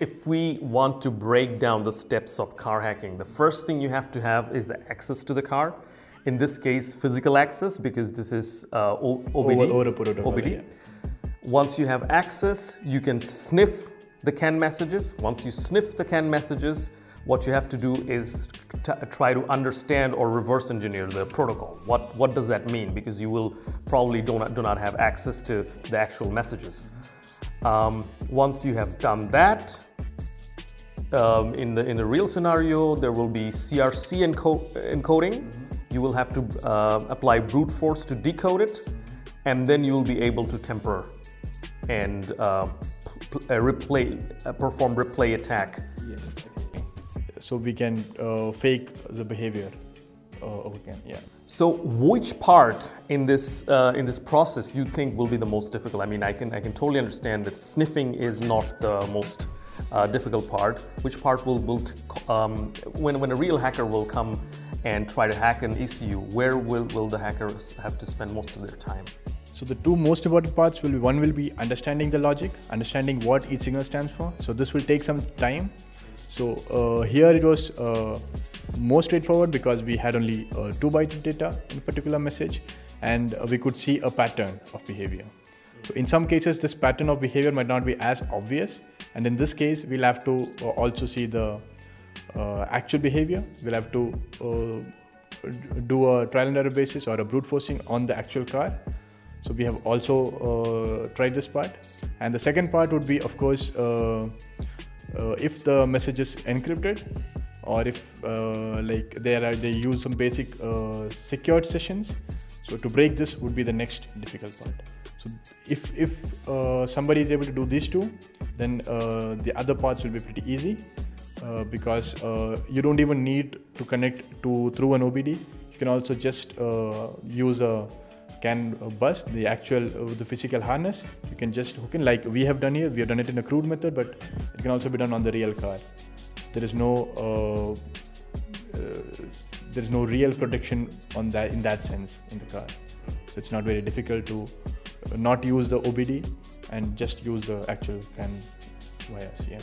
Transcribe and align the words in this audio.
if 0.00 0.26
we 0.26 0.58
want 0.62 1.02
to 1.02 1.10
break 1.10 1.60
down 1.60 1.84
the 1.84 1.92
steps 1.92 2.40
of 2.40 2.56
car 2.56 2.80
hacking, 2.80 3.18
the 3.18 3.24
first 3.24 3.66
thing 3.66 3.80
you 3.80 3.90
have 3.90 4.10
to 4.10 4.20
have 4.20 4.56
is 4.56 4.66
the 4.66 4.80
access 4.90 5.22
to 5.24 5.34
the 5.34 5.42
car. 5.42 5.74
In 6.24 6.38
this 6.38 6.56
case, 6.56 6.94
physical 6.94 7.36
access 7.36 7.76
because 7.76 8.10
this 8.10 8.32
is 8.32 8.64
uh, 8.72 8.96
OBD. 8.96 9.70
OBD. 10.22 10.64
Once 11.42 11.78
you 11.78 11.86
have 11.86 12.10
access, 12.10 12.78
you 12.82 13.00
can 13.00 13.20
sniff 13.20 13.90
the 14.24 14.32
CAN 14.32 14.58
messages. 14.58 15.14
Once 15.18 15.44
you 15.44 15.50
sniff 15.50 15.96
the 15.96 16.04
CAN 16.04 16.28
messages, 16.30 16.90
what 17.26 17.46
you 17.46 17.52
have 17.52 17.68
to 17.68 17.76
do 17.76 17.94
is 18.08 18.48
try 19.10 19.34
to 19.34 19.44
understand 19.50 20.14
or 20.14 20.30
reverse 20.30 20.70
engineer 20.70 21.06
the 21.06 21.26
protocol. 21.26 21.78
What, 21.84 22.14
what 22.16 22.34
does 22.34 22.48
that 22.48 22.70
mean? 22.70 22.94
Because 22.94 23.20
you 23.20 23.28
will 23.28 23.50
probably 23.86 24.22
do 24.22 24.38
not, 24.38 24.54
do 24.54 24.62
not 24.62 24.78
have 24.78 24.94
access 24.96 25.42
to 25.42 25.66
the 25.90 25.98
actual 25.98 26.30
messages. 26.30 26.90
Um, 27.62 28.06
once 28.30 28.64
you 28.64 28.74
have 28.74 28.98
done 28.98 29.28
that, 29.28 29.78
um, 31.12 31.54
in 31.54 31.74
the 31.74 31.84
in 31.86 31.96
the 31.96 32.04
real 32.04 32.28
scenario, 32.28 32.94
there 32.94 33.12
will 33.12 33.28
be 33.28 33.50
CRC 33.50 34.22
enco- 34.22 34.72
encoding. 34.94 35.44
You 35.90 36.00
will 36.00 36.12
have 36.12 36.32
to 36.34 36.66
uh, 36.66 37.04
apply 37.08 37.40
brute 37.40 37.70
force 37.70 38.04
to 38.06 38.14
decode 38.14 38.60
it, 38.60 38.88
and 39.44 39.66
then 39.66 39.82
you 39.82 39.92
will 39.92 40.02
be 40.02 40.20
able 40.20 40.46
to 40.46 40.58
temper 40.58 41.06
and 41.88 42.32
uh, 42.38 42.42
uh, 42.42 42.68
replay, 43.48 44.18
uh, 44.46 44.52
perform 44.52 44.94
replay 44.94 45.34
attack. 45.34 45.80
So 47.40 47.56
we 47.56 47.72
can 47.72 48.04
uh, 48.18 48.52
fake 48.52 48.90
the 49.16 49.24
behavior. 49.24 49.70
Uh, 50.42 50.70
okay, 50.70 50.94
yeah. 51.06 51.18
So, 51.46 51.68
which 51.82 52.38
part 52.38 52.94
in 53.08 53.26
this 53.26 53.66
uh, 53.66 53.92
in 53.96 54.06
this 54.06 54.18
process 54.18 54.74
you 54.74 54.84
think 54.84 55.18
will 55.18 55.26
be 55.26 55.36
the 55.36 55.46
most 55.46 55.72
difficult? 55.72 56.02
I 56.02 56.06
mean, 56.06 56.22
I 56.22 56.32
can 56.32 56.54
I 56.54 56.60
can 56.60 56.72
totally 56.72 56.98
understand 56.98 57.44
that 57.46 57.56
sniffing 57.56 58.14
is 58.14 58.40
not 58.40 58.80
the 58.80 59.06
most 59.08 59.48
uh, 59.92 60.06
difficult 60.06 60.48
part. 60.48 60.80
Which 61.02 61.20
part 61.20 61.46
will 61.46 61.58
will 61.58 61.82
um, 62.28 62.72
when 62.94 63.20
when 63.20 63.32
a 63.32 63.36
real 63.36 63.58
hacker 63.58 63.86
will 63.86 64.04
come 64.04 64.40
and 64.84 65.08
try 65.08 65.26
to 65.26 65.36
hack 65.36 65.62
an 65.62 65.76
ECU? 65.76 66.20
Where 66.20 66.56
will 66.56 66.84
will 66.94 67.08
the 67.08 67.18
hackers 67.18 67.72
have 67.82 67.98
to 67.98 68.06
spend 68.06 68.32
most 68.32 68.56
of 68.56 68.62
their 68.66 68.76
time? 68.76 69.04
So 69.52 69.66
the 69.66 69.74
two 69.74 69.94
most 69.94 70.24
important 70.24 70.56
parts 70.56 70.82
will 70.82 70.90
be 70.90 70.98
one 70.98 71.20
will 71.20 71.32
be 71.32 71.52
understanding 71.58 72.10
the 72.10 72.18
logic, 72.18 72.50
understanding 72.70 73.20
what 73.20 73.50
each 73.52 73.62
signal 73.62 73.84
stands 73.84 74.10
for. 74.12 74.32
So 74.38 74.52
this 74.52 74.72
will 74.72 74.80
take 74.92 75.02
some 75.02 75.20
time. 75.36 75.70
So 76.30 76.54
uh, 76.70 77.02
here 77.02 77.30
it 77.30 77.44
was 77.44 77.70
uh, 77.78 78.18
more 78.78 79.02
straightforward 79.02 79.50
because 79.50 79.82
we 79.82 79.96
had 79.96 80.16
only 80.16 80.48
uh, 80.52 80.72
two 80.72 80.90
bytes 80.90 81.12
of 81.12 81.22
data 81.22 81.60
in 81.70 81.78
a 81.78 81.80
particular 81.80 82.18
message, 82.18 82.62
and 83.02 83.34
we 83.50 83.58
could 83.58 83.76
see 83.76 83.98
a 83.98 84.10
pattern 84.10 84.58
of 84.72 84.86
behavior. 84.86 85.24
So 85.82 85.94
in 85.94 86.06
some 86.06 86.26
cases, 86.26 86.58
this 86.58 86.74
pattern 86.74 87.08
of 87.08 87.20
behavior 87.20 87.52
might 87.52 87.66
not 87.66 87.84
be 87.84 87.96
as 87.96 88.22
obvious, 88.32 88.80
and 89.14 89.26
in 89.26 89.36
this 89.36 89.52
case, 89.52 89.84
we'll 89.84 90.02
have 90.02 90.24
to 90.24 90.52
uh, 90.62 90.68
also 90.70 91.06
see 91.06 91.26
the 91.26 91.60
uh, 92.36 92.62
actual 92.70 93.00
behavior. 93.00 93.42
We'll 93.62 93.74
have 93.74 93.90
to 93.92 94.12
uh, 94.40 95.48
do 95.86 96.20
a 96.20 96.26
trial 96.26 96.48
and 96.48 96.56
error 96.56 96.70
basis 96.70 97.08
or 97.08 97.20
a 97.20 97.24
brute 97.24 97.46
forcing 97.46 97.80
on 97.86 98.06
the 98.06 98.16
actual 98.16 98.44
car. 98.44 98.72
So 99.42 99.52
we 99.54 99.64
have 99.64 99.84
also 99.86 101.08
uh, 101.08 101.14
tried 101.14 101.34
this 101.34 101.48
part. 101.48 101.70
And 102.20 102.32
the 102.34 102.38
second 102.38 102.70
part 102.70 102.92
would 102.92 103.06
be, 103.06 103.20
of 103.20 103.36
course, 103.36 103.74
uh, 103.74 104.28
uh, 105.18 105.30
if 105.38 105.64
the 105.64 105.86
message 105.86 106.20
is 106.20 106.36
encrypted 106.36 107.02
or 107.62 107.86
if 107.86 108.04
like 108.22 109.14
there 109.16 109.44
are 109.44 109.54
they 109.54 109.70
use 109.70 110.02
some 110.02 110.12
basic 110.12 110.54
secured 111.10 111.66
sessions. 111.66 112.16
So 112.62 112.76
to 112.76 112.88
break 112.88 113.16
this 113.16 113.36
would 113.38 113.54
be 113.54 113.62
the 113.62 113.72
next 113.72 114.06
difficult 114.20 114.58
part. 114.60 114.74
So 115.22 115.30
if 115.66 115.96
if 115.96 116.48
uh, 116.48 116.86
somebody 116.86 117.20
is 117.20 117.30
able 117.30 117.44
to 117.44 117.52
do 117.52 117.66
these 117.66 117.88
two, 117.88 118.10
then 118.56 118.80
uh, 118.86 119.34
the 119.46 119.52
other 119.56 119.74
parts 119.74 120.02
will 120.02 120.10
be 120.10 120.20
pretty 120.20 120.42
easy 120.50 120.76
uh, 121.42 121.64
because 121.64 122.14
uh, 122.22 122.58
you 122.68 122.82
don't 122.82 123.00
even 123.00 123.22
need 123.22 123.58
to 123.76 123.84
connect 123.84 124.42
to 124.42 124.70
through 124.70 124.94
an 124.94 125.02
OBD. 125.02 125.36
You 125.72 125.78
can 125.78 125.88
also 125.88 126.14
just 126.14 126.58
uh, 126.58 127.08
use 127.24 127.60
a 127.60 127.86
CAN 128.42 128.72
bus, 128.98 129.22
the 129.24 129.46
actual 129.46 129.84
uh, 129.86 130.14
the 130.14 130.24
physical 130.24 130.60
harness. 130.60 131.04
You 131.30 131.36
can 131.36 131.52
just 131.52 131.76
hook 131.76 131.94
in 131.94 132.04
like 132.04 132.24
we 132.24 132.44
have 132.46 132.60
done 132.60 132.74
here. 132.74 132.88
We 132.88 133.00
have 133.00 133.08
done 133.08 133.20
it 133.20 133.28
in 133.28 133.38
a 133.38 133.42
crude 133.42 133.66
method, 133.66 133.94
but 133.94 134.16
it 134.54 134.62
can 134.62 134.70
also 134.70 134.88
be 134.88 134.98
done 134.98 135.12
on 135.12 135.22
the 135.22 135.32
real 135.32 135.52
car. 135.52 135.76
There 136.54 136.64
is 136.64 136.72
no 136.72 136.92
uh, 137.26 137.72
uh, 138.78 139.02
there 139.72 139.84
is 139.84 139.90
no 139.90 140.04
real 140.04 140.32
protection 140.32 140.88
on 141.14 141.28
that 141.30 141.52
in 141.52 141.60
that 141.62 141.84
sense 141.84 142.20
in 142.30 142.38
the 142.38 142.46
car. 142.46 142.66
So 143.08 143.34
it's 143.36 143.52
not 143.52 143.64
very 143.64 143.82
difficult 143.82 144.26
to 144.26 144.42
uh, 144.42 144.69
not 145.16 145.44
use 145.44 145.68
the 145.68 145.80
OBD 145.80 146.30
and 146.70 146.96
just 146.96 147.24
use 147.24 147.46
the 147.46 147.64
actual 147.68 148.00
CAN 148.16 148.30
wires. 149.10 149.46
Yeah. 149.50 149.60